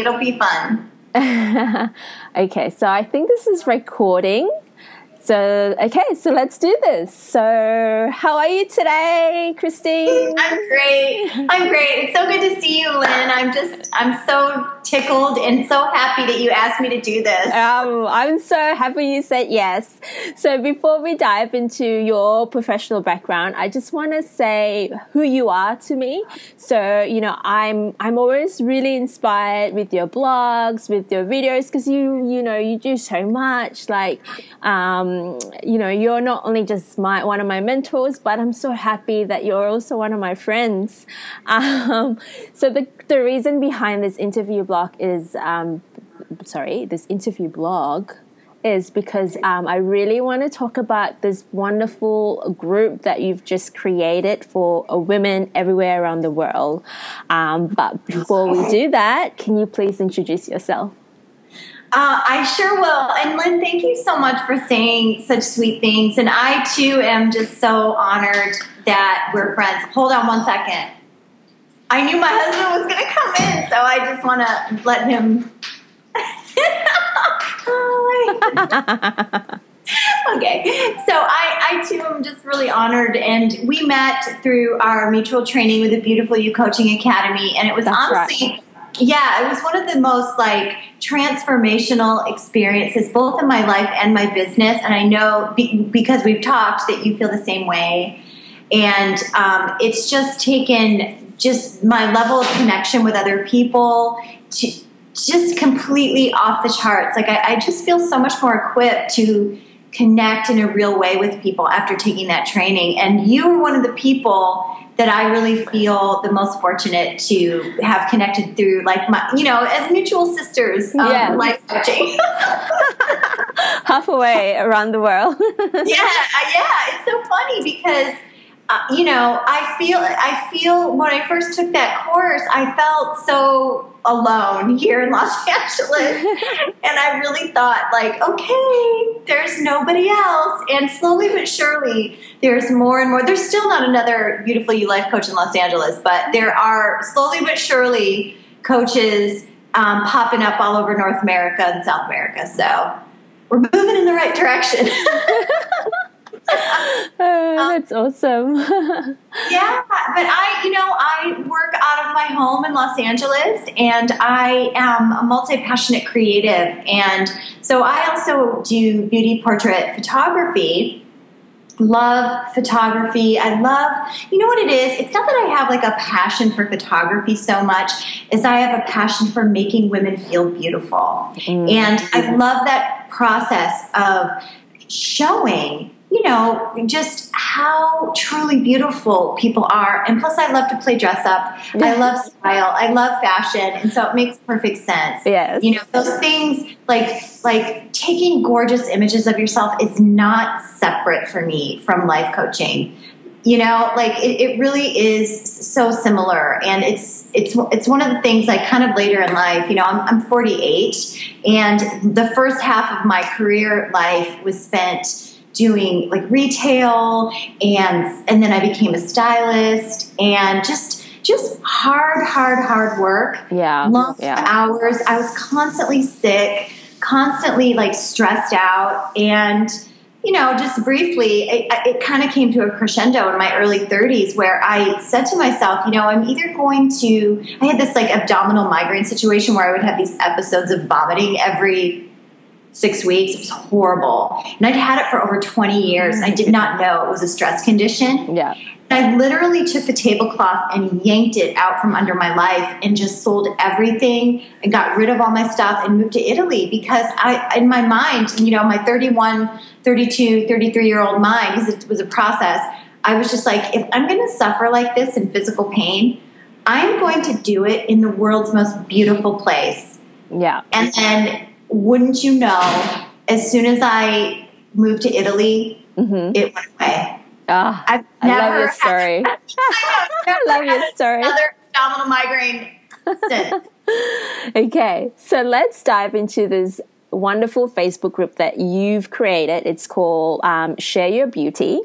[0.00, 0.90] It'll be fun.
[2.36, 4.50] okay, so I think this is recording.
[5.24, 7.14] So, okay, so let's do this.
[7.14, 10.34] So, how are you today, Christine?
[10.36, 11.30] I'm great.
[11.48, 12.04] I'm great.
[12.04, 13.30] It's so good to see you, Lynn.
[13.30, 17.46] I'm just, I'm so tickled and so happy that you asked me to do this.
[17.54, 19.98] Um, I'm so happy you said yes.
[20.36, 25.48] So, before we dive into your professional background, I just want to say who you
[25.48, 26.22] are to me.
[26.58, 31.88] So, you know, I'm, I'm always really inspired with your blogs, with your videos, because
[31.88, 33.88] you, you know, you do so much.
[33.88, 34.20] Like,
[34.60, 35.13] um,
[35.62, 39.24] you know, you're not only just my one of my mentors, but I'm so happy
[39.24, 41.06] that you're also one of my friends.
[41.46, 42.18] Um,
[42.52, 45.82] so the the reason behind this interview blog is, um,
[46.44, 48.12] sorry, this interview blog
[48.64, 53.74] is because um, I really want to talk about this wonderful group that you've just
[53.74, 56.82] created for uh, women everywhere around the world.
[57.28, 60.92] Um, but before we do that, can you please introduce yourself?
[61.92, 63.12] Uh, I sure will.
[63.12, 66.16] And Lynn, thank you so much for saying such sweet things.
[66.18, 69.84] And I too am just so honored that we're friends.
[69.94, 70.90] Hold on one second.
[71.90, 75.06] I knew my husband was going to come in, so I just want to let
[75.06, 75.52] him.
[80.36, 85.46] okay, so I, I too am just really honored, and we met through our mutual
[85.46, 88.48] training with the Beautiful You Coaching Academy, and it was That's honestly.
[88.48, 88.63] Right
[88.98, 94.14] yeah, it was one of the most like transformational experiences, both in my life and
[94.14, 94.80] my business.
[94.82, 98.22] And I know be, because we've talked that you feel the same way.
[98.70, 104.18] And um, it's just taken just my level of connection with other people
[104.50, 104.72] to
[105.14, 107.16] just completely off the charts.
[107.16, 109.60] Like I, I just feel so much more equipped to
[109.94, 112.98] connect in a real way with people after taking that training.
[112.98, 117.76] And you were one of the people that I really feel the most fortunate to
[117.82, 121.36] have connected through, like my, you know, as mutual sisters, um, yes.
[121.36, 122.16] life coaching.
[123.84, 125.36] Half away around the world.
[125.40, 128.14] yeah, yeah, it's so funny because
[128.68, 133.18] uh, you know, I feel I feel when I first took that course, I felt
[133.26, 136.24] so alone here in Los Angeles,
[136.82, 143.02] and I really thought like, okay, there's nobody else, and slowly but surely, there's more
[143.02, 143.22] and more.
[143.24, 147.40] There's still not another beautiful you life coach in Los Angeles, but there are slowly
[147.40, 149.44] but surely coaches
[149.74, 152.46] um, popping up all over North America and South America.
[152.46, 152.98] So
[153.50, 154.88] we're moving in the right direction.
[156.50, 158.54] oh, that's awesome.
[159.50, 164.12] yeah, but I, you know, I work out of my home in Los Angeles and
[164.20, 166.82] I am a multi passionate creative.
[166.86, 167.30] And
[167.62, 171.00] so I also do beauty portrait photography.
[171.80, 173.36] Love photography.
[173.36, 173.90] I love,
[174.30, 175.00] you know what it is?
[175.00, 177.90] It's not that I have like a passion for photography so much
[178.30, 181.32] as I have a passion for making women feel beautiful.
[181.34, 181.68] Mm-hmm.
[181.68, 184.30] And I love that process of
[184.88, 190.04] showing you know, just how truly beautiful people are.
[190.06, 191.58] And plus, I love to play dress up.
[191.74, 192.72] I love style.
[192.72, 195.22] I love fashion, and so it makes perfect sense.
[195.26, 197.10] Yes, you know, those things like
[197.42, 202.96] like taking gorgeous images of yourself is not separate for me from life coaching.
[203.42, 208.12] You know, like it, it really is so similar, and it's it's it's one of
[208.12, 209.68] the things like kind of later in life.
[209.68, 215.33] You know, I'm, I'm 48, and the first half of my career life was spent
[215.54, 217.32] doing like retail
[217.62, 223.38] and and then I became a stylist and just just hard hard hard work.
[223.50, 223.86] Yeah.
[223.86, 224.44] Long yeah.
[224.46, 224.98] hours.
[225.06, 226.70] I was constantly sick
[227.04, 229.68] constantly like stressed out and
[230.24, 233.80] you know just briefly it, it kind of came to a crescendo in my early
[233.80, 237.94] 30s where I said to myself you know I'm either going to I had this
[237.94, 242.03] like abdominal migraine situation where I would have these episodes of vomiting every
[242.74, 243.34] six weeks.
[243.34, 244.42] It was horrible.
[244.58, 246.16] And I'd had it for over 20 years.
[246.16, 248.36] and I did not know it was a stress condition.
[248.36, 248.54] Yeah.
[248.90, 253.22] I literally took the tablecloth and yanked it out from under my life and just
[253.22, 257.56] sold everything and got rid of all my stuff and moved to Italy because I,
[257.56, 262.00] in my mind, you know, my 31, 32, 33 year old mind, because it was
[262.00, 262.60] a process,
[263.04, 266.20] I was just like, if I'm going to suffer like this in physical pain,
[266.66, 269.98] I'm going to do it in the world's most beautiful place.
[270.30, 270.62] Yeah.
[270.72, 276.32] And then wouldn't you know, as soon as I moved to Italy, mm-hmm.
[276.34, 277.20] it went away.
[277.48, 279.22] Oh, I've I love your story.
[279.22, 279.38] Had,
[280.26, 281.20] I love your story.
[281.20, 282.70] Another abdominal migraine
[283.28, 283.66] since.
[284.56, 286.80] okay, so let's dive into this
[287.14, 289.66] wonderful Facebook group that you've created.
[289.66, 291.80] It's called um, Share Your Beauty.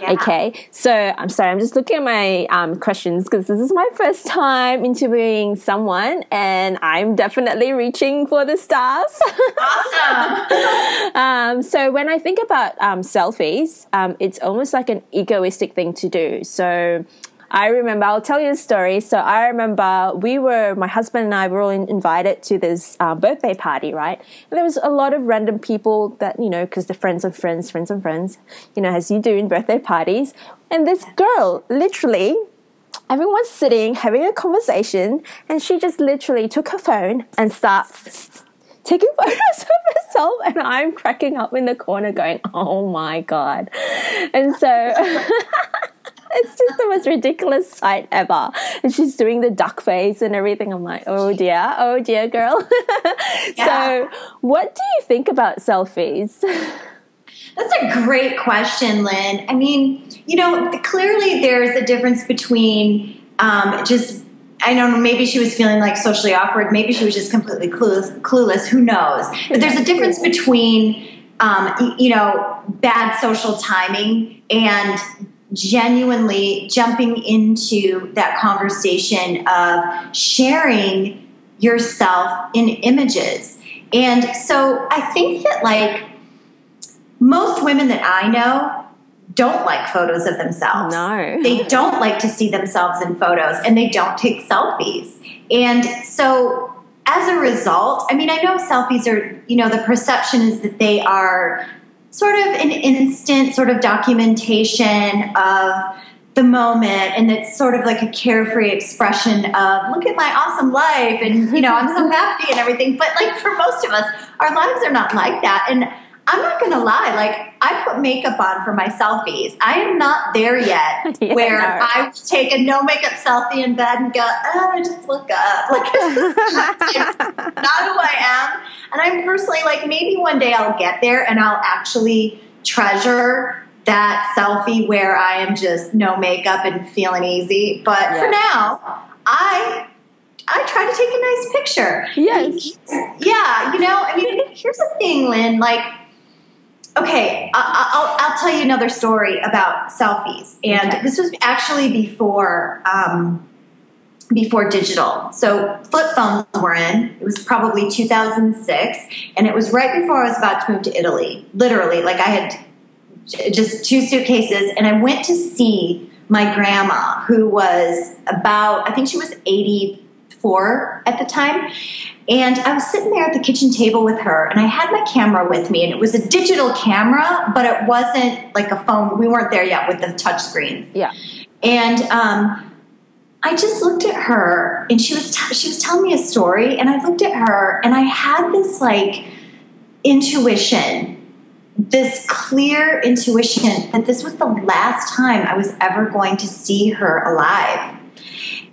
[0.00, 0.12] Yeah.
[0.12, 3.86] Okay, so I'm sorry, I'm just looking at my um, questions because this is my
[3.94, 9.20] first time interviewing someone, and I'm definitely reaching for the stars.
[9.60, 11.14] Awesome.
[11.14, 15.92] um, so when I think about um, selfies, um, it's almost like an egoistic thing
[15.94, 16.44] to do.
[16.44, 17.04] So
[17.50, 19.00] I remember, I'll tell you a story.
[19.00, 23.14] So I remember we were, my husband and I were all invited to this uh,
[23.14, 24.20] birthday party, right?
[24.50, 27.36] And there was a lot of random people that, you know, because the friends of
[27.36, 28.38] friends, friends of friends,
[28.76, 30.34] you know, as you do in birthday parties.
[30.70, 32.36] And this girl, literally,
[33.08, 38.44] everyone's sitting having a conversation, and she just literally took her phone and starts
[38.84, 43.70] taking photos of herself and I'm cracking up in the corner going, oh my God.
[44.32, 44.94] And so
[46.38, 48.50] it's just the most ridiculous sight ever.
[48.82, 50.72] And she's doing the duck face and everything.
[50.72, 52.66] I'm like, oh dear, oh dear, girl.
[53.56, 53.66] Yeah.
[53.66, 56.40] So, what do you think about selfies?
[57.56, 59.44] That's a great question, Lynn.
[59.48, 64.24] I mean, you know, clearly there's a difference between um, just
[64.62, 66.72] I don't know, maybe she was feeling like socially awkward.
[66.72, 68.20] Maybe she was just completely clueless.
[68.20, 69.26] clueless who knows?
[69.48, 74.98] But there's a difference between, um, you know, bad social timing and
[75.52, 81.26] genuinely jumping into that conversation of sharing
[81.58, 83.58] yourself in images.
[83.92, 86.04] And so I think that, like,
[87.20, 88.84] most women that I know
[89.34, 90.92] don't like photos of themselves.
[90.92, 91.38] No.
[91.42, 95.14] They don't like to see themselves in photos and they don't take selfies.
[95.50, 96.74] And so
[97.06, 100.78] as a result, I mean, I know selfies are, you know, the perception is that
[100.78, 101.66] they are
[102.10, 105.72] sort of an instant sort of documentation of
[106.38, 110.72] the moment and it's sort of like a carefree expression of look at my awesome
[110.72, 112.96] life and you know i'm so happy and everything.
[112.96, 114.04] But like for most of us
[114.38, 115.66] our lives are not like that.
[115.68, 115.84] And
[116.28, 119.56] i'm not gonna lie like i put makeup on for my selfies.
[119.60, 121.78] I am not there yet yeah, where no.
[121.80, 124.20] i take a no makeup selfie in bed and go
[124.54, 125.70] oh i just look up.
[125.72, 125.92] Like
[127.56, 128.60] not who i am
[128.92, 134.34] and I'm personally like, maybe one day I'll get there and I'll actually treasure that
[134.36, 137.82] selfie where I am just no makeup and feeling easy.
[137.84, 138.20] But yeah.
[138.20, 139.86] for now, I
[140.46, 142.08] I try to take a nice picture.
[142.16, 142.78] Yes.
[143.18, 145.58] Yeah, you know, I mean, here's the thing, Lynn.
[145.58, 145.84] Like,
[146.96, 150.56] okay, I'll, I'll, tell you another story about selfies.
[150.62, 151.02] And okay.
[151.02, 153.47] this was actually before um,
[154.32, 155.32] before digital.
[155.32, 157.16] So flip phones were in.
[157.20, 158.98] It was probably 2006,
[159.36, 161.46] and it was right before I was about to move to Italy.
[161.54, 162.64] Literally, like I had
[163.52, 169.08] just two suitcases, and I went to see my grandma, who was about, I think
[169.08, 171.70] she was 84 at the time.
[172.28, 175.02] And I was sitting there at the kitchen table with her, and I had my
[175.10, 179.18] camera with me, and it was a digital camera, but it wasn't like a phone.
[179.18, 180.86] We weren't there yet with the touch screens.
[180.94, 181.12] Yeah.
[181.62, 182.67] And um,
[183.42, 186.78] I just looked at her and she was t- she was telling me a story
[186.78, 189.24] and I looked at her and I had this like
[190.04, 191.18] intuition
[191.78, 196.90] this clear intuition that this was the last time I was ever going to see
[196.90, 197.96] her alive.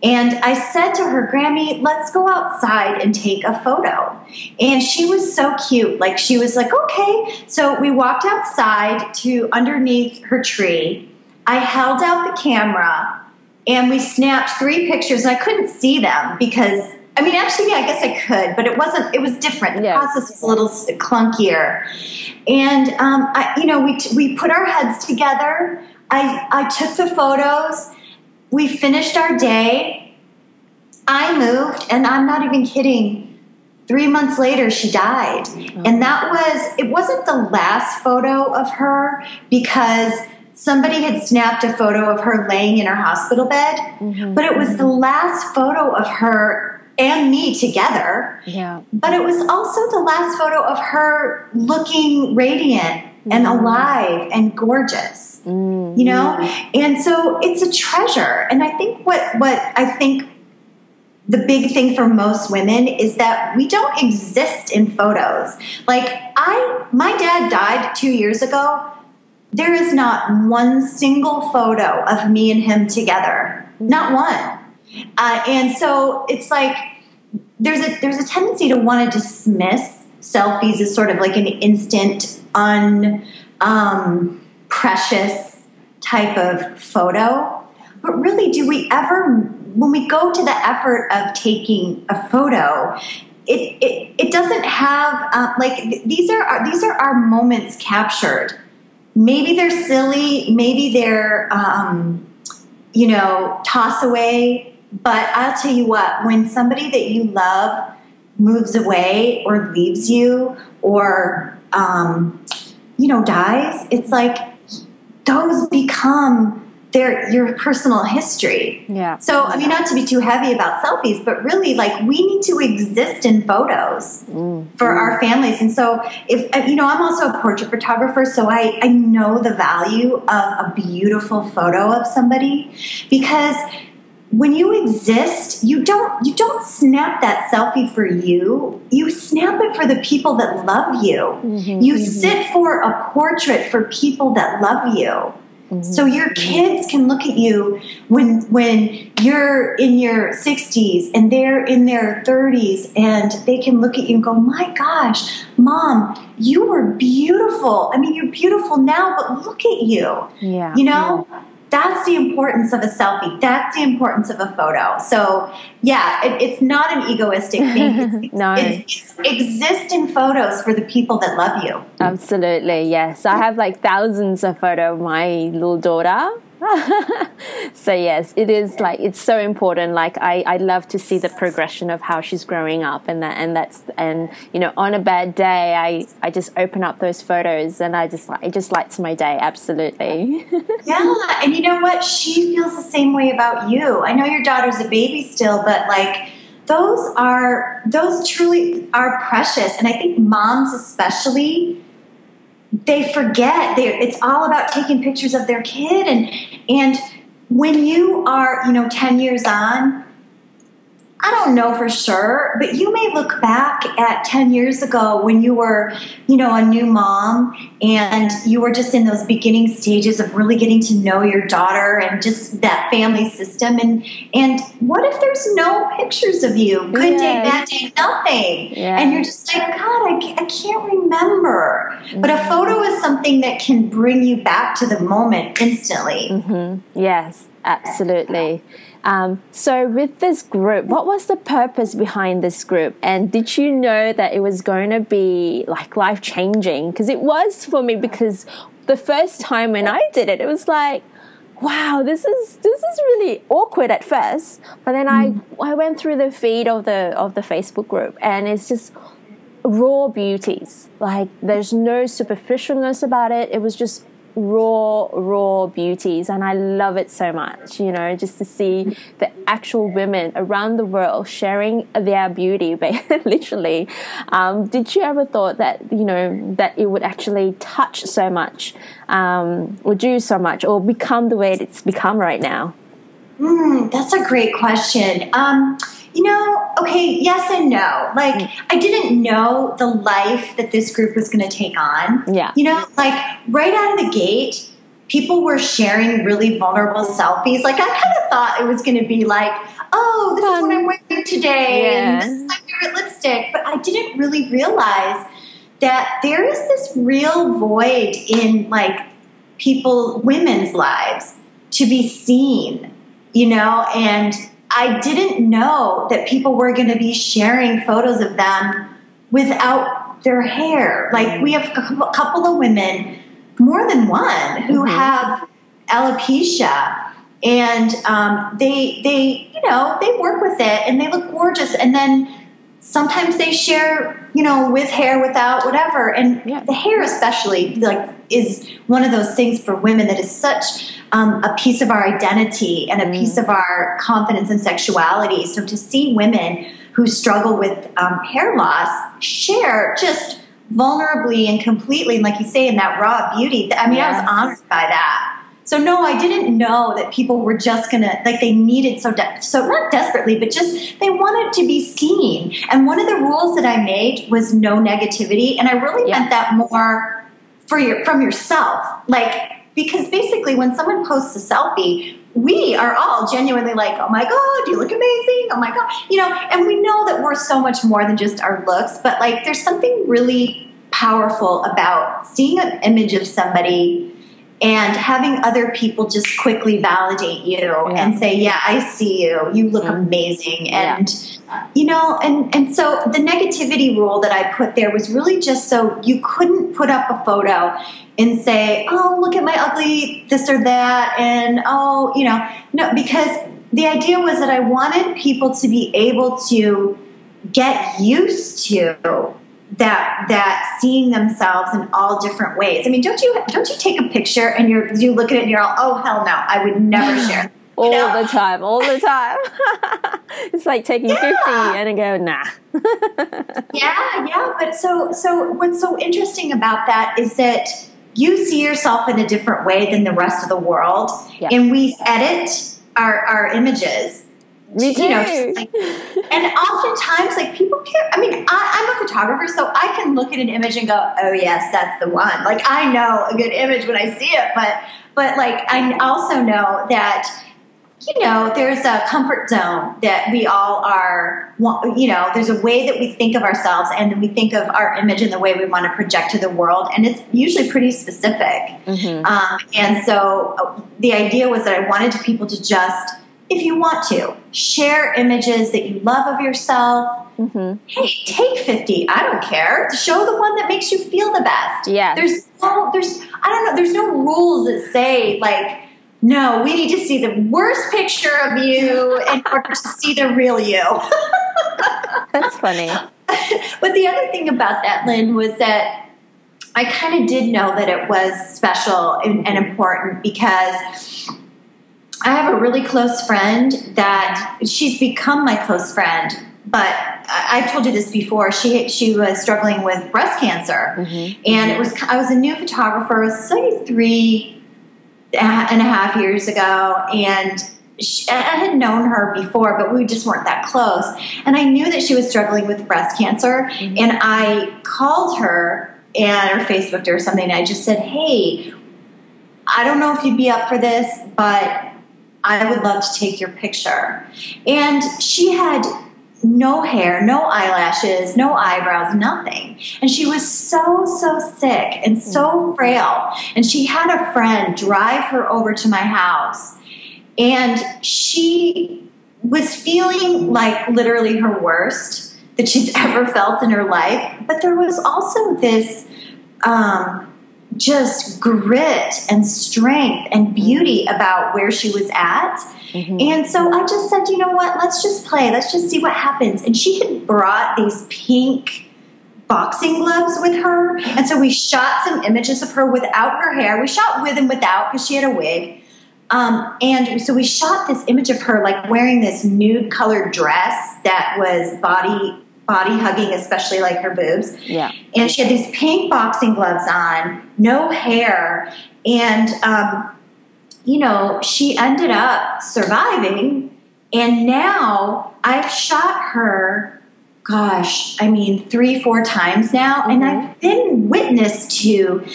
[0.01, 4.19] And I said to her, Grammy, let's go outside and take a photo.
[4.59, 5.99] And she was so cute.
[5.99, 7.45] Like, she was like, okay.
[7.47, 11.11] So we walked outside to underneath her tree.
[11.47, 13.24] I held out the camera
[13.67, 15.25] and we snapped three pictures.
[15.25, 18.65] and I couldn't see them because I mean, actually, yeah, I guess I could, but
[18.65, 19.15] it wasn't.
[19.15, 19.77] It was different.
[19.77, 19.97] The yeah.
[19.97, 20.67] process was a little
[20.97, 21.85] clunkier,
[22.45, 25.81] and um, I, you know, we we put our heads together.
[26.11, 27.89] I I took the photos.
[28.51, 30.13] We finished our day.
[31.07, 33.39] I moved, and I'm not even kidding.
[33.87, 35.83] Three months later, she died, oh.
[35.85, 36.73] and that was.
[36.77, 40.11] It wasn't the last photo of her because
[40.55, 44.33] somebody had snapped a photo of her laying in her hospital bed, mm-hmm.
[44.33, 48.41] but it was the last photo of her and me together.
[48.45, 48.81] Yeah.
[48.93, 53.31] But it was also the last photo of her looking radiant mm-hmm.
[53.33, 55.41] and alive and gorgeous.
[55.45, 55.99] Mm-hmm.
[55.99, 56.37] You know?
[56.73, 58.47] And so it's a treasure.
[58.49, 60.29] And I think what what I think
[61.27, 65.57] the big thing for most women is that we don't exist in photos.
[65.87, 66.07] Like
[66.37, 68.91] I my dad died 2 years ago
[69.55, 73.67] there is not one single photo of me and him together.
[73.79, 75.05] Not one.
[75.17, 76.75] Uh, and so it's like
[77.59, 81.47] there's a there's a tendency to want to dismiss selfies as sort of like an
[81.47, 83.25] instant, un
[83.61, 85.63] um, precious
[86.01, 87.63] type of photo.
[88.01, 89.29] But really, do we ever,
[89.73, 92.97] when we go to the effort of taking a photo,
[93.47, 98.59] it, it, it doesn't have uh, like these are our, these are our moments captured.
[99.15, 102.25] Maybe they're silly, maybe they're um,
[102.93, 104.73] you know toss away.
[104.91, 107.93] But I'll tell you what, when somebody that you love
[108.37, 112.45] moves away or leaves you or um,
[112.97, 114.37] you know dies, it's like
[115.25, 116.64] those become
[116.95, 118.85] their your personal history.
[118.87, 119.17] Yeah.
[119.17, 122.41] So I mean, not to be too heavy about selfies, but really, like we need
[122.43, 124.65] to exist in photos mm.
[124.77, 124.97] for mm.
[124.97, 125.59] our families.
[125.59, 129.39] And so, if uh, you know, I'm also a portrait photographer, so I I know
[129.39, 132.73] the value of a beautiful photo of somebody
[133.09, 133.57] because
[134.31, 139.75] when you exist you don't you don't snap that selfie for you you snap it
[139.75, 142.03] for the people that love you mm-hmm, you mm-hmm.
[142.03, 145.31] sit for a portrait for people that love you
[145.69, 146.13] so mm-hmm.
[146.13, 151.87] your kids can look at you when when you're in your 60s and they're in
[151.87, 156.91] their 30s and they can look at you and go, "My gosh, mom, you were
[156.93, 157.89] beautiful.
[157.93, 160.75] I mean, you're beautiful now, but look at you." Yeah.
[160.75, 161.27] You know?
[161.31, 161.41] Yeah
[161.75, 163.39] that's the importance of a selfie.
[163.41, 164.97] That's the importance of a photo.
[164.99, 168.23] So, yeah, it, it's not an egoistic thing.
[168.23, 168.55] It's, no.
[168.57, 171.83] It's, it's exist in photos for the people that love you.
[171.99, 173.25] Absolutely, yes.
[173.25, 176.29] I have like thousands of photos of my little daughter
[177.73, 179.93] so yes, it is like it's so important.
[179.93, 183.37] Like I, I love to see the progression of how she's growing up, and that
[183.37, 187.21] and that's and you know on a bad day, I I just open up those
[187.21, 189.37] photos and I just like it just lights my day.
[189.39, 190.47] Absolutely.
[190.85, 192.03] yeah, and you know what?
[192.03, 194.01] She feels the same way about you.
[194.03, 196.31] I know your daughter's a baby still, but like
[196.67, 201.84] those are those truly are precious, and I think moms especially
[202.85, 203.75] they forget.
[203.75, 206.29] They it's all about taking pictures of their kid and
[206.69, 206.97] and
[207.49, 210.04] when you are you know 10 years on
[211.21, 215.41] I don't know for sure, but you may look back at 10 years ago when
[215.41, 215.93] you were,
[216.27, 220.57] you know, a new mom and you were just in those beginning stages of really
[220.57, 225.53] getting to know your daughter and just that family system and and what if there's
[225.55, 226.91] no pictures of you?
[226.91, 227.21] Good yes.
[227.21, 228.77] day, bad day, nothing.
[228.77, 229.01] Yes.
[229.01, 231.97] And you're just like, God, I can't, I can't remember.
[232.03, 232.21] Mm-hmm.
[232.21, 232.49] But a mm-hmm.
[232.49, 236.29] photo is something that can bring you back to the moment instantly.
[236.29, 236.99] Mm-hmm.
[236.99, 238.61] Yes, absolutely.
[239.05, 242.97] Um, so, with this group, what was the purpose behind this group?
[243.03, 246.89] And did you know that it was going to be like life changing?
[246.89, 247.95] Because it was for me.
[247.95, 248.47] Because
[248.87, 251.03] the first time when I did it, it was like,
[251.61, 254.59] wow, this is this is really awkward at first.
[254.83, 255.43] But then I mm.
[255.61, 258.91] I went through the feed of the of the Facebook group, and it's just
[259.63, 260.89] raw beauties.
[260.99, 263.49] Like there's no superficialness about it.
[263.51, 264.03] It was just
[264.35, 267.79] raw, raw beauties, and I love it so much.
[267.79, 272.75] You know, just to see the actual women around the world sharing their beauty,
[273.25, 273.87] literally.
[274.29, 278.73] Um, did you ever thought that you know that it would actually touch so much,
[279.07, 282.73] um, or do so much, or become the way it's become right now?
[283.39, 285.29] Mm, that's a great question.
[285.33, 285.77] Um,
[286.15, 288.11] you know, okay, yes and no.
[288.15, 288.49] Like, mm.
[288.69, 292.23] I didn't know the life that this group was going to take on.
[292.33, 292.53] Yeah.
[292.55, 293.13] You know, like
[293.49, 294.69] right out of the gate,
[295.09, 297.63] people were sharing really vulnerable selfies.
[297.63, 299.51] Like, I kind of thought it was going to be like,
[299.91, 300.55] oh, this Fun.
[300.55, 302.13] is what I'm wearing today, yeah.
[302.13, 303.47] and this is my favorite lipstick.
[303.51, 305.27] But I didn't really realize
[305.81, 308.99] that there is this real void in like
[309.57, 311.35] people, women's lives
[311.71, 312.91] to be seen,
[313.33, 314.33] you know, and
[314.77, 318.89] I didn't know that people were going to be sharing photos of them
[319.31, 321.09] without their hair.
[321.13, 323.17] Like we have a couple of women,
[323.57, 324.87] more than one, who mm-hmm.
[324.87, 325.47] have
[325.87, 331.73] alopecia, and um, they they you know they work with it and they look gorgeous,
[331.75, 332.44] and then
[332.85, 336.63] sometimes they share you know with hair without whatever and yeah.
[336.65, 341.43] the hair especially like is one of those things for women that is such um,
[341.43, 343.19] a piece of our identity and a mm.
[343.19, 345.45] piece of our confidence and sexuality.
[345.45, 348.89] So to see women who struggle with um, hair loss
[349.23, 350.41] share just
[350.73, 353.71] vulnerably and completely, and like you say, in that raw beauty.
[353.73, 354.15] I mean, yes.
[354.15, 355.34] I was honored by that.
[355.65, 359.41] So no, I didn't know that people were just gonna like they needed so de-
[359.41, 362.55] so not desperately, but just they wanted to be seen.
[362.69, 366.19] And one of the rules that I made was no negativity, and I really yeah.
[366.19, 367.25] meant that more
[367.67, 373.29] for your from yourself, like because basically, when someone posts a selfie, we are all
[373.31, 375.47] genuinely like, oh my God, you look amazing.
[375.51, 375.91] Oh my God.
[376.09, 379.19] You know, and we know that we're so much more than just our looks, but
[379.19, 384.14] like there's something really powerful about seeing an image of somebody
[384.61, 387.89] and having other people just quickly validate you yeah.
[387.95, 390.03] and say yeah i see you you look mm-hmm.
[390.03, 391.67] amazing and yeah.
[391.75, 395.67] you know and and so the negativity rule that i put there was really just
[395.67, 397.77] so you couldn't put up a photo
[398.17, 402.93] and say oh look at my ugly this or that and oh you know no
[402.93, 403.29] because
[403.73, 406.97] the idea was that i wanted people to be able to
[407.51, 408.95] get used to
[409.73, 412.85] that that seeing themselves in all different ways.
[412.85, 415.41] I mean, don't you don't you take a picture and you're you look at it
[415.43, 417.51] and you're all, oh hell no, I would never share.
[417.75, 418.21] all know?
[418.21, 419.37] the time, all the time.
[420.53, 421.19] it's like taking yeah.
[421.19, 422.43] fifty and go nah.
[423.73, 424.53] yeah, yeah.
[424.59, 427.67] But so so what's so interesting about that is that
[428.13, 431.49] you see yourself in a different way than the rest of the world, yeah.
[431.51, 434.24] and we edit our our images
[434.75, 435.03] me too.
[435.03, 435.73] You know, like,
[436.31, 438.09] and oftentimes, like people care.
[438.11, 441.13] I mean, I, am a photographer, so I can look at an image and go,
[441.21, 444.51] "Oh yes, that's the one." Like I know a good image when I see it,
[444.53, 444.77] but
[445.15, 447.43] but like I also know that
[448.05, 451.55] you know there's a comfort zone that we all are.
[451.57, 454.93] You know, there's a way that we think of ourselves, and we think of our
[454.97, 457.91] image and the way we want to project to the world, and it's usually pretty
[457.91, 458.75] specific.
[458.87, 459.25] Mm-hmm.
[459.25, 463.15] Um, and so uh, the idea was that I wanted people to just
[463.49, 467.27] if you want to, share images that you love of yourself.
[467.37, 467.77] Mm-hmm.
[467.87, 469.07] Hey, take 50.
[469.09, 469.93] I don't care.
[469.93, 471.87] Show the one that makes you feel the best.
[471.87, 472.15] Yeah.
[472.15, 475.81] There's no, there's, I don't know, there's no rules that say, like,
[476.21, 480.33] no, we need to see the worst picture of you in order to see the
[480.33, 480.81] real you.
[482.31, 482.89] That's funny.
[483.27, 486.09] but the other thing about that, Lynn, was that
[486.73, 491.29] I kind of did know that it was special and, and important because
[492.25, 496.31] I have a really close friend that she's become my close friend,
[496.65, 496.93] but
[497.29, 498.51] I've told you this before.
[498.51, 501.41] She she was struggling with breast cancer, mm-hmm.
[501.45, 503.21] and it was I was a new photographer.
[503.21, 504.63] It was like three
[505.33, 507.59] and a half years ago, and
[507.99, 511.05] she, I had known her before, but we just weren't that close.
[511.45, 513.97] And I knew that she was struggling with breast cancer, mm-hmm.
[513.99, 517.43] and I called her and or Facebooked her or something.
[517.43, 518.73] And I just said, "Hey,
[519.67, 521.91] I don't know if you'd be up for this, but."
[522.45, 524.25] I would love to take your picture.
[524.65, 525.83] And she had
[526.43, 529.79] no hair, no eyelashes, no eyebrows, nothing.
[530.01, 533.31] And she was so, so sick and so frail.
[533.55, 536.75] And she had a friend drive her over to my house.
[537.37, 539.09] And she
[539.43, 544.43] was feeling like literally her worst that she's ever felt in her life.
[544.47, 546.07] But there was also this
[546.63, 547.31] um,
[547.77, 552.57] just grit and strength and beauty about where she was at.
[552.91, 553.19] Mm-hmm.
[553.19, 556.13] And so I just said, you know what, let's just play, let's just see what
[556.13, 556.63] happens.
[556.63, 558.89] And she had brought these pink
[559.47, 560.97] boxing gloves with her.
[560.99, 563.79] And so we shot some images of her without her hair.
[563.79, 565.81] We shot with and without because she had a wig.
[566.31, 570.95] Um, and so we shot this image of her like wearing this nude colored dress
[571.03, 574.57] that was body body hugging, especially like her boobs.
[574.65, 574.91] Yeah.
[575.15, 578.73] And she had these pink boxing gloves on, no hair,
[579.05, 580.11] and um,
[580.83, 583.71] you know she ended up surviving.
[584.13, 587.01] And now I've shot her.
[587.43, 590.11] Gosh, I mean, three, four times now, mm-hmm.
[590.11, 592.25] and I've been witness to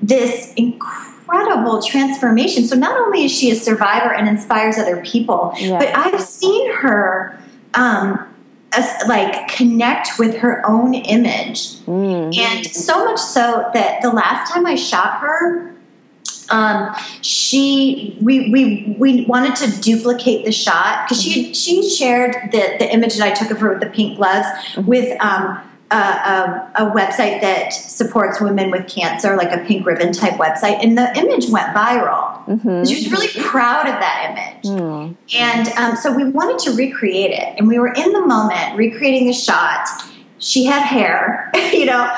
[0.00, 2.64] this incredible transformation.
[2.64, 5.78] So not only is she a survivor and inspires other people, yeah.
[5.78, 7.38] but I've seen her
[7.74, 8.34] um,
[9.06, 12.36] like connect with her own image mm.
[12.36, 15.76] and so much so that the last time i shot her
[16.48, 22.76] um, she we, we we wanted to duplicate the shot because she she shared the
[22.78, 24.86] the image that I took of her with the pink gloves mm-hmm.
[24.86, 30.12] with um, a, a, a, website that supports women with cancer, like a pink ribbon
[30.12, 32.44] type website, and the image went viral.
[32.46, 32.84] Mm-hmm.
[32.84, 34.80] She was really proud of that image.
[34.80, 35.16] Mm.
[35.34, 37.54] And um, so we wanted to recreate it.
[37.56, 39.86] And we were in the moment recreating the shot.
[40.38, 42.12] She had hair, you know,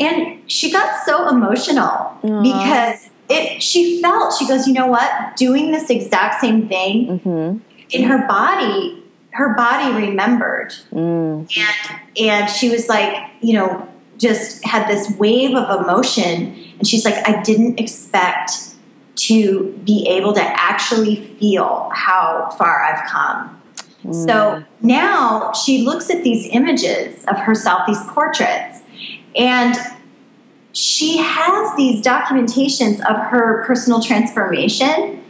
[0.00, 2.42] and she got so emotional Aww.
[2.42, 3.62] because it.
[3.62, 7.58] She felt she goes, you know what, doing this exact same thing mm-hmm.
[7.90, 9.02] in her body
[9.38, 11.48] her body remembered mm.
[11.56, 17.04] and and she was like you know just had this wave of emotion and she's
[17.04, 18.50] like i didn't expect
[19.14, 23.62] to be able to actually feel how far i've come
[24.04, 24.26] mm.
[24.26, 28.80] so now she looks at these images of herself these portraits
[29.36, 29.76] and
[30.72, 35.22] she has these documentations of her personal transformation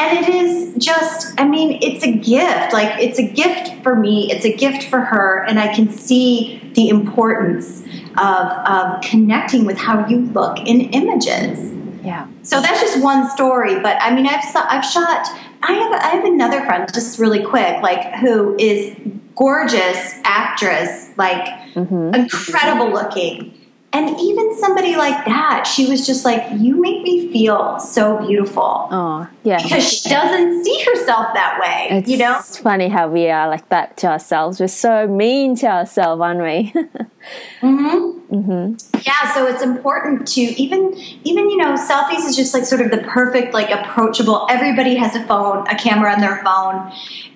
[0.00, 2.72] and it is just i mean it's a gift.
[2.72, 4.30] Like it's a gift for me.
[4.32, 5.44] It's a gift for her.
[5.44, 7.82] And i can see the importance
[8.18, 11.72] of, of connecting with how you look in images.
[12.04, 12.28] Yeah.
[12.42, 15.26] So that's just one story but i mean i've i've shot
[15.62, 18.96] i have i have another friend just really quick like who is
[19.36, 22.14] gorgeous actress like mm-hmm.
[22.14, 23.59] incredible looking
[23.92, 28.88] and even somebody like that, she was just like, "You make me feel so beautiful."
[28.90, 29.60] Oh, yeah.
[29.62, 31.98] Because she doesn't see herself that way.
[31.98, 34.60] It's you know, it's funny how we are like that to ourselves.
[34.60, 36.72] We're so mean to ourselves, aren't we?
[37.60, 38.34] mm-hmm.
[38.34, 38.89] Mm-hmm.
[39.06, 39.34] Yeah.
[39.34, 42.98] So it's important to even even you know selfies is just like sort of the
[42.98, 44.46] perfect like approachable.
[44.50, 46.92] Everybody has a phone, a camera on their phone,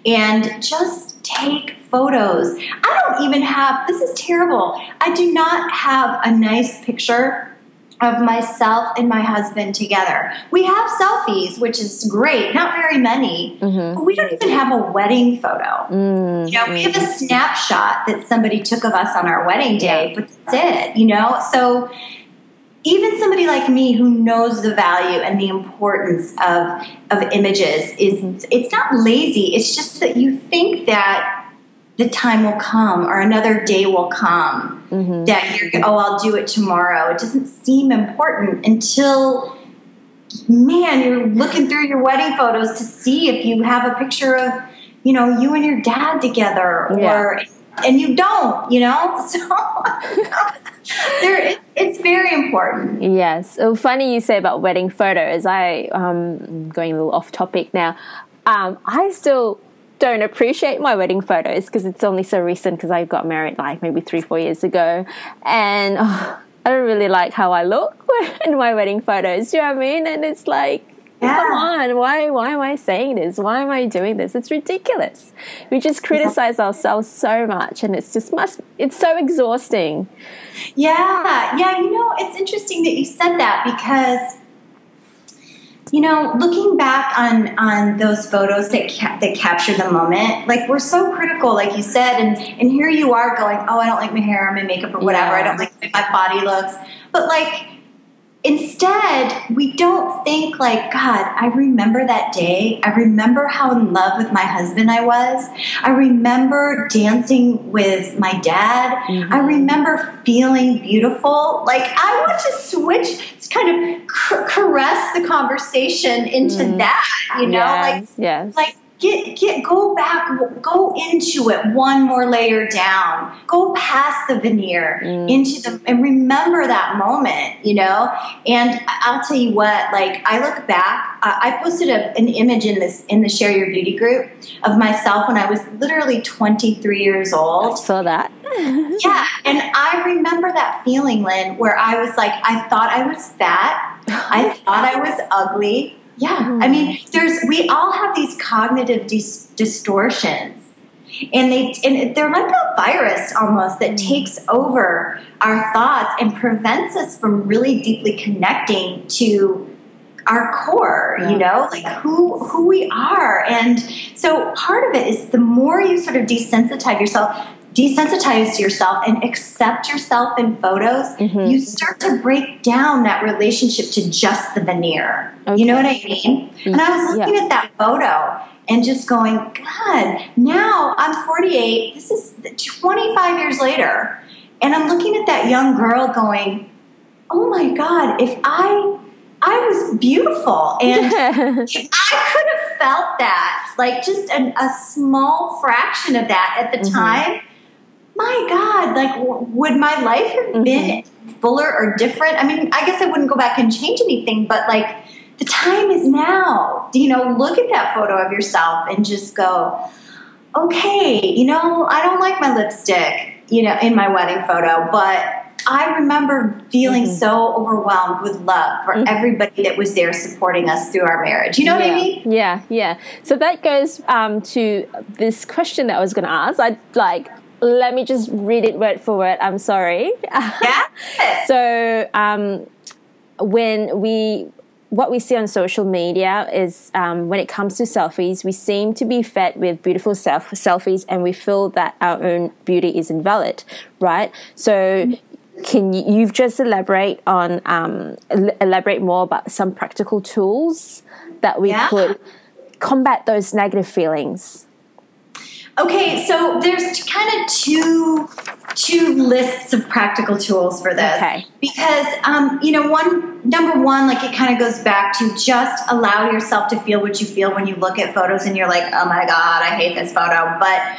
[0.07, 2.59] and just take photos.
[2.59, 4.81] I don't even have, this is terrible.
[5.01, 7.54] I do not have a nice picture
[8.05, 10.33] of myself and my husband together.
[10.51, 13.95] We have selfies, which is great, not very many, mm-hmm.
[13.95, 15.87] but we don't even have a wedding photo.
[15.91, 16.49] Mm-hmm.
[16.49, 20.13] You know, we have a snapshot that somebody took of us on our wedding day,
[20.15, 21.41] but that's it, you know?
[21.53, 21.91] So
[22.85, 28.15] even somebody like me who knows the value and the importance of of images is
[28.15, 28.39] mm-hmm.
[28.51, 31.44] it's not lazy, it's just that you think that
[31.97, 35.25] the time will come or another day will come mm-hmm.
[35.25, 37.11] that you're oh i'll do it tomorrow.
[37.11, 39.57] It doesn't seem important until
[40.49, 44.53] man you're looking through your wedding photos to see if you have a picture of
[45.05, 47.45] you know you and your dad together or yeah.
[47.85, 49.27] and you don't you know?
[50.85, 53.03] So there it's very important.
[53.03, 53.55] Yes.
[53.55, 55.47] So funny you say about wedding photos.
[55.47, 57.97] I um going a little off topic now.
[58.47, 59.59] Um, I still
[60.05, 63.81] don't appreciate my wedding photos because it's only so recent because I got married like
[63.81, 65.07] maybe three, four years ago.
[65.43, 68.07] And oh, I don't really like how I look
[68.47, 69.51] in my wedding photos.
[69.51, 70.07] Do you know what I mean?
[70.07, 70.87] And it's like,
[71.23, 71.37] yeah.
[71.37, 73.39] come on, why, why am I saying this?
[73.39, 74.35] Why am I doing this?
[74.35, 75.33] It's ridiculous.
[75.71, 76.67] We just criticize yeah.
[76.67, 80.07] ourselves so much and it's just must, it's so exhausting.
[80.75, 81.57] Yeah.
[81.57, 81.79] Yeah.
[81.79, 84.44] You know, it's interesting that you said that because
[85.93, 90.69] you know, looking back on on those photos that ca- that capture the moment, like
[90.69, 94.01] we're so critical, like you said, and and here you are going, oh, I don't
[94.01, 95.37] like my hair or my makeup or whatever.
[95.37, 95.41] Yeah.
[95.41, 96.75] I don't like my body looks,
[97.13, 97.74] but like
[98.47, 102.79] Instead, we don't think like, God, I remember that day.
[102.85, 105.49] I remember how in love with my husband I was.
[105.83, 108.99] I remember dancing with my dad.
[109.09, 109.33] Mm-hmm.
[109.33, 111.65] I remember feeling beautiful.
[111.67, 114.09] Like, I want to switch, kind of
[114.49, 116.79] caress the conversation into mm.
[116.79, 117.07] that,
[117.39, 117.59] you know?
[117.59, 118.57] Yes, like, yes.
[118.57, 120.29] like, get get go back
[120.63, 123.39] go into it one more layer down.
[123.47, 125.31] Go past the veneer mm.
[125.31, 128.13] into the and remember that moment you know?
[128.47, 132.79] And i'll tell you what like i look back i posted a, an image in
[132.79, 134.31] this in the share your beauty group
[134.65, 137.73] of myself when i was literally 23 years old.
[137.73, 138.31] I saw that.
[139.05, 143.29] Yeah and i remember that feeling lynn where i was like i thought i was
[143.33, 144.01] fat.
[144.07, 146.37] I thought i was ugly yeah.
[146.37, 146.63] Mm-hmm.
[146.63, 150.61] I mean, there's we all have these cognitive dis- distortions.
[151.33, 154.09] And they and they're like a virus almost that mm-hmm.
[154.09, 159.71] takes over our thoughts and prevents us from really deeply connecting to
[160.27, 161.31] our core, yeah.
[161.31, 163.45] you know, like who who we are.
[163.45, 163.81] And
[164.17, 169.23] so part of it is the more you sort of desensitize yourself, desensitize yourself and
[169.25, 171.51] accept yourself in photos, mm-hmm.
[171.51, 175.37] you start to break down that relationship to just the veneer.
[175.47, 175.61] Okay.
[175.61, 176.55] You know what I mean?
[176.65, 177.43] And I was looking yeah.
[177.43, 181.95] at that photo and just going, God, now I'm 48.
[181.95, 182.35] This is
[182.81, 184.23] 25 years later.
[184.63, 186.71] And I'm looking at that young girl going,
[187.31, 189.01] oh my God, if I
[189.47, 190.79] I was beautiful.
[190.81, 196.73] And I could have felt that, like just an, a small fraction of that at
[196.73, 196.95] the mm-hmm.
[196.95, 197.41] time
[198.17, 200.63] my God, like, w- would my life have mm-hmm.
[200.63, 201.03] been
[201.41, 202.43] fuller or different?
[202.43, 205.05] I mean, I guess I wouldn't go back and change anything, but like,
[205.39, 206.89] the time is now.
[206.93, 209.91] Do you know, look at that photo of yourself and just go,
[210.57, 215.41] okay, you know, I don't like my lipstick, you know, in my wedding photo, but
[215.67, 217.15] I remember feeling mm-hmm.
[217.15, 219.09] so overwhelmed with love for mm-hmm.
[219.09, 221.59] everybody that was there supporting us through our marriage.
[221.59, 221.87] You know yeah.
[221.87, 222.33] what I mean?
[222.33, 222.99] Yeah, yeah.
[223.23, 224.87] So that goes um, to
[225.19, 226.61] this question that I was going to ask.
[226.61, 227.29] I'd like
[227.61, 229.39] let me just read it word for word.
[229.41, 230.13] I'm sorry.
[230.23, 230.87] Yeah.
[231.47, 232.67] so um,
[233.39, 234.49] when we
[234.91, 238.95] what we see on social media is um, when it comes to selfies, we seem
[238.95, 243.11] to be fed with beautiful self- selfies, and we feel that our own beauty is
[243.11, 243.65] invalid,
[244.01, 244.33] right?
[244.55, 245.13] So.
[245.63, 248.17] Can you you've just elaborate on um,
[248.61, 251.05] elaborate more about some practical tools
[251.43, 251.89] that we yeah.
[251.89, 252.19] could
[252.81, 254.64] combat those negative feelings?
[255.77, 258.29] Okay, so there's kind of two
[258.75, 261.17] two lists of practical tools for this.
[261.17, 261.47] Okay.
[261.61, 265.85] Because um, you know, one number one, like it kind of goes back to just
[265.89, 268.85] allow yourself to feel what you feel when you look at photos and you're like,
[268.95, 270.97] oh my god, I hate this photo, but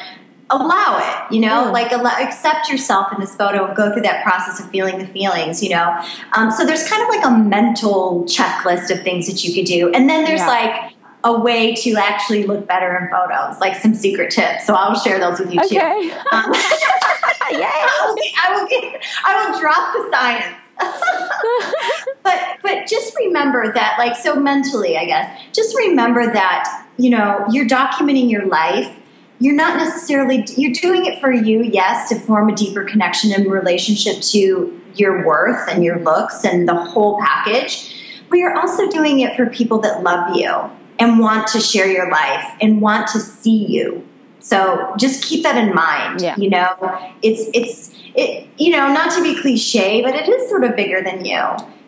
[0.52, 1.72] allow it you know mm.
[1.72, 5.08] like allow, accept yourself in this photo and go through that process of feeling the
[5.08, 6.00] feelings you know
[6.34, 9.92] um, so there's kind of like a mental checklist of things that you could do
[9.94, 10.48] and then there's yeah.
[10.48, 10.95] like
[11.26, 14.66] a way to actually look better in photos, like some secret tips.
[14.66, 15.70] So I'll share those with you okay.
[15.70, 16.12] too.
[16.32, 16.54] Um,
[17.48, 20.62] I, will, I will get, I will drop the science.
[22.24, 27.46] but but just remember that like so mentally i guess just remember that you know
[27.50, 28.94] you're documenting your life
[29.40, 33.50] you're not necessarily you're doing it for you yes to form a deeper connection and
[33.50, 37.96] relationship to your worth and your looks and the whole package
[38.30, 40.52] but you're also doing it for people that love you
[41.00, 44.08] and want to share your life and want to see you.
[44.40, 46.22] So just keep that in mind.
[46.22, 46.36] Yeah.
[46.38, 46.76] You know,
[47.22, 51.02] it's it's it you know, not to be cliche, but it is sort of bigger
[51.02, 51.42] than you.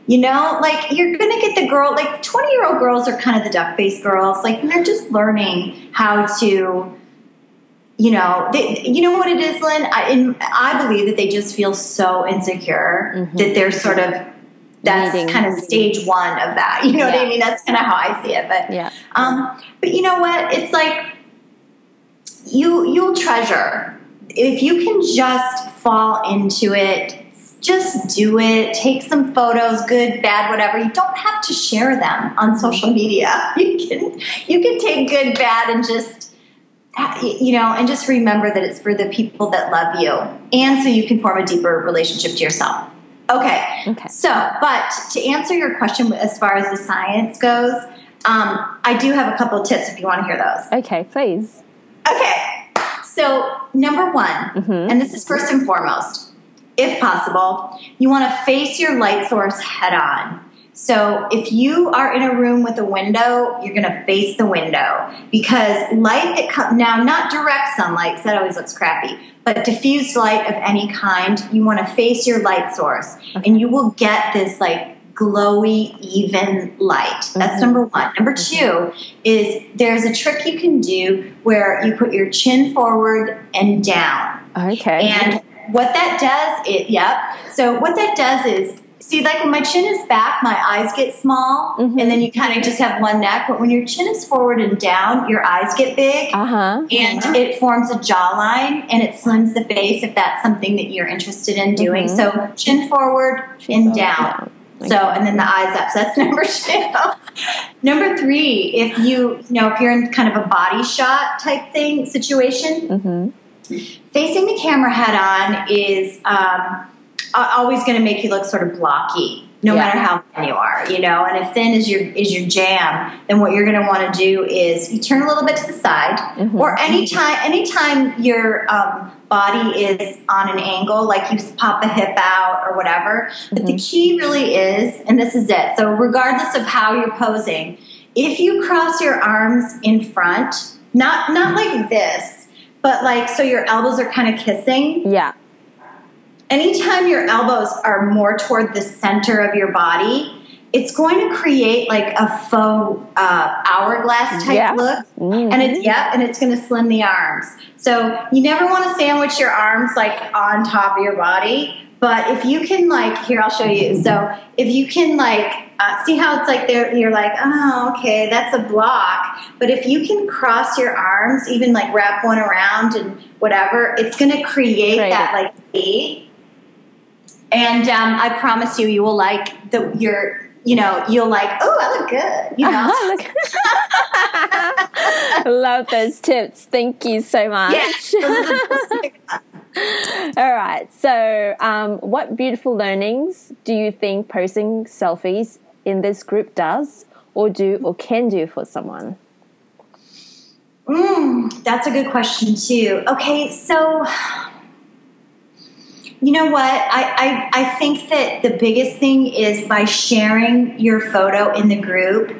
[0.08, 3.38] You know, like you're gonna get the girl like twenty year old girls are kind
[3.38, 4.43] of the duck face girls.
[4.43, 6.98] Like they're just learning how to
[8.00, 9.88] you know, they, you know what it is, Lynn.
[9.91, 13.38] I, in, I believe that they just feel so insecure mm-hmm.
[13.38, 14.13] that they're sort of
[14.88, 15.30] that's Meeting.
[15.30, 16.82] kind of stage one of that.
[16.88, 17.15] You know yeah.
[17.15, 17.39] what I mean?
[17.39, 18.47] That's kind of how I see it.
[18.47, 18.91] But yeah.
[19.15, 20.54] Um, but you know what?
[20.54, 21.17] It's like
[22.45, 27.23] you you'll treasure if you can just fall into it.
[27.60, 28.76] Just do it.
[28.76, 30.78] Take some photos, good, bad, whatever.
[30.78, 33.54] You don't have to share them on social media.
[33.58, 36.34] You can you can take good, bad, and just
[37.21, 40.12] you know, and just remember that it's for the people that love you,
[40.58, 42.89] and so you can form a deeper relationship to yourself.
[43.30, 43.84] Okay.
[43.88, 44.10] Okay.
[44.10, 44.30] So,
[44.62, 47.74] but to answer your question as far as the science goes,
[48.26, 50.80] um, I do have a couple of tips if you want to hear those.
[50.84, 51.63] Okay, please.
[52.10, 52.70] Okay.
[53.04, 54.72] So, number one, mm-hmm.
[54.72, 56.32] and this is first and foremost,
[56.78, 60.47] if possible, you want to face your light source head on.
[60.78, 64.46] So if you are in a room with a window, you're going to face the
[64.46, 69.66] window because light that comes now, not direct sunlight, because that always looks crappy, but
[69.66, 73.42] diffused light of any kind, you want to face your light source, okay.
[73.50, 77.22] and you will get this like glowy, even light.
[77.34, 77.62] That's mm-hmm.
[77.62, 78.13] number one.
[78.16, 78.94] Number mm-hmm.
[78.94, 83.84] two is there's a trick you can do where you put your chin forward and
[83.84, 84.48] down.
[84.56, 85.10] Okay.
[85.10, 87.18] And what that does, it yep.
[87.52, 91.15] So what that does is see, like when my chin is back, my eyes get
[91.15, 91.98] small, mm-hmm.
[91.98, 93.46] and then you kind of just have one neck.
[93.48, 96.88] But when your chin is forward and down, your eyes get big, uh-huh.
[96.91, 97.34] and uh-huh.
[97.34, 101.56] it forms a jawline, and it slims the face if that's something that you're interested
[101.56, 102.08] in doing.
[102.08, 102.15] Mm-hmm.
[102.17, 104.52] So chin forward chin and down.
[104.88, 105.89] So and then the eyes up.
[105.89, 106.91] So that's number two.
[107.82, 111.72] number three, if you you know if you're in kind of a body shot type
[111.72, 113.30] thing situation, mm-hmm.
[114.12, 116.20] facing the camera head on is.
[116.26, 116.88] Um,
[117.38, 119.86] always going to make you look sort of blocky no yeah.
[119.86, 121.26] matter how thin you are, you know.
[121.26, 124.19] And if thin is your is your jam, then what you're going to want to
[124.19, 126.56] do is you turn a little bit to the side, mm-hmm.
[126.56, 132.15] or anytime anytime your um, body is on an angle, like you pop a hip
[132.17, 133.30] out or whatever.
[133.32, 133.56] Mm-hmm.
[133.56, 133.78] But the mm-hmm.
[133.78, 135.76] key really is, and this is it.
[135.76, 137.80] So regardless of how you're posing,
[138.15, 142.47] if you cross your arms in front, not not like this,
[142.84, 145.12] but like so your elbows are kind of kissing.
[145.12, 145.34] Yeah
[146.50, 150.34] anytime your elbows are more toward the center of your body,
[150.74, 154.72] it's going to create like a faux uh, hourglass type yeah.
[154.74, 155.52] look, mm-hmm.
[155.52, 157.46] and it's yep, and it's going to slim the arms.
[157.78, 161.84] So you never want to sandwich your arms like on top of your body.
[162.00, 164.00] But if you can, like, here I'll show you.
[164.04, 168.30] So if you can, like, uh, see how it's like there, you're like, oh, okay,
[168.30, 169.40] that's a block.
[169.58, 174.16] But if you can cross your arms, even like wrap one around and whatever, it's
[174.16, 176.27] going to create that like V
[177.52, 180.48] and um, I promise you, you will like the your.
[180.66, 181.50] You know, you'll like.
[181.62, 182.60] Oh, I look good.
[182.60, 182.92] You know.
[185.46, 186.66] Love those tips.
[186.66, 187.74] Thank you so much.
[187.74, 188.14] Yes.
[190.38, 190.92] All right.
[190.94, 197.50] So, um, what beautiful learnings do you think posting selfies in this group does, or
[197.50, 199.18] do, or can do for someone?
[200.88, 203.04] Mm, that's a good question too.
[203.08, 204.06] Okay, so
[206.20, 206.64] you know what?
[206.64, 211.80] I, I, I think that the biggest thing is by sharing your photo in the
[211.80, 212.32] group,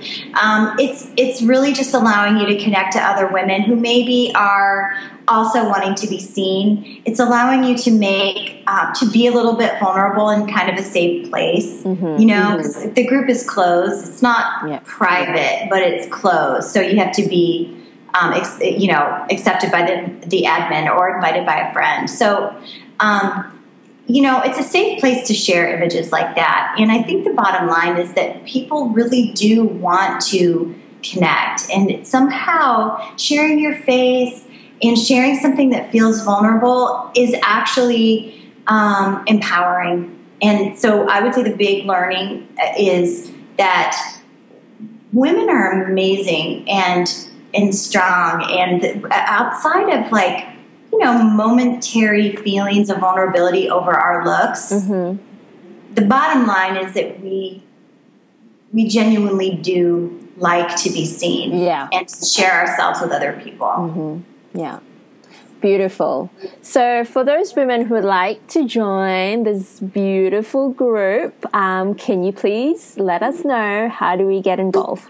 [0.42, 4.98] um, it's it's really just allowing you to connect to other women who maybe are
[5.28, 7.04] also wanting to be seen.
[7.06, 10.84] It's allowing you to make uh, to be a little bit vulnerable in kind of
[10.84, 11.84] a safe place.
[11.84, 12.20] Mm-hmm.
[12.20, 12.94] You know, because mm-hmm.
[12.94, 14.08] the group is closed.
[14.08, 14.86] It's not yep.
[14.86, 17.76] private, but it's closed, so you have to be.
[18.20, 22.10] Um, ex- you know, accepted by the the admin or invited by a friend.
[22.10, 22.56] So,
[23.00, 23.57] um,
[24.08, 26.76] you know, it's a safe place to share images like that.
[26.80, 31.70] And I think the bottom line is that people really do want to connect.
[31.70, 34.48] And somehow sharing your face
[34.82, 40.17] and sharing something that feels vulnerable is actually um, empowering.
[40.41, 44.22] And so I would say the big learning is that
[45.12, 47.08] women are amazing and
[47.54, 50.46] and strong and outside of like
[50.91, 54.71] you know, momentary feelings of vulnerability over our looks.
[54.71, 55.23] Mm-hmm.
[55.93, 57.63] The bottom line is that we
[58.71, 63.67] we genuinely do like to be seen, yeah, and to share ourselves with other people.
[63.67, 64.60] Mm-hmm.
[64.60, 64.80] Yeah.
[65.60, 66.30] Beautiful.
[66.62, 72.32] So, for those women who would like to join this beautiful group, um, can you
[72.32, 75.10] please let us know how do we get involved?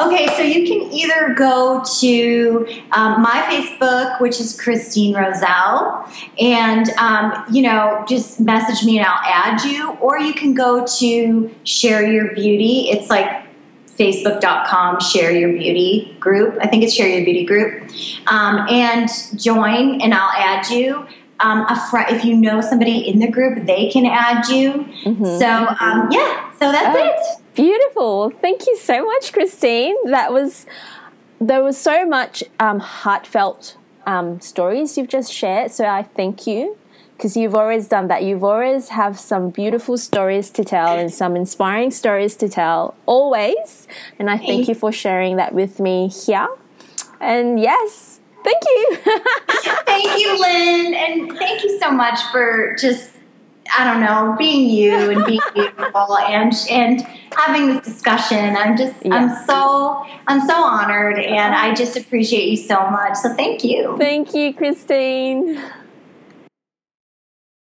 [0.00, 6.08] Okay, so you can either go to um, my Facebook, which is Christine Roselle,
[6.40, 10.84] and um, you know just message me and I'll add you, or you can go
[10.98, 12.88] to Share Your Beauty.
[12.90, 13.46] It's like
[13.96, 17.82] facebook.com share your beauty group i think it's share your beauty group
[18.28, 21.06] um, and join and i'll add you
[21.40, 24.72] um, a fr- if you know somebody in the group they can add you
[25.04, 25.24] mm-hmm.
[25.24, 27.04] so um, yeah so that's oh.
[27.04, 28.30] it Beautiful.
[28.30, 29.96] Thank you so much, Christine.
[30.10, 30.66] That was
[31.40, 35.70] there was so much um, heartfelt um, stories you've just shared.
[35.70, 36.76] So I thank you
[37.16, 38.22] because you've always done that.
[38.22, 43.86] You've always have some beautiful stories to tell and some inspiring stories to tell always.
[44.18, 46.48] And I thank you for sharing that with me here.
[47.20, 48.96] And yes, thank you.
[49.86, 53.10] thank you, Lynn, and thank you so much for just
[53.76, 57.02] I don't know, being you and being beautiful and and
[57.36, 58.56] having this discussion.
[58.56, 59.14] I'm just yeah.
[59.14, 63.16] I'm so I'm so honored and I just appreciate you so much.
[63.16, 63.96] So thank you.
[63.98, 65.60] Thank you, Christine.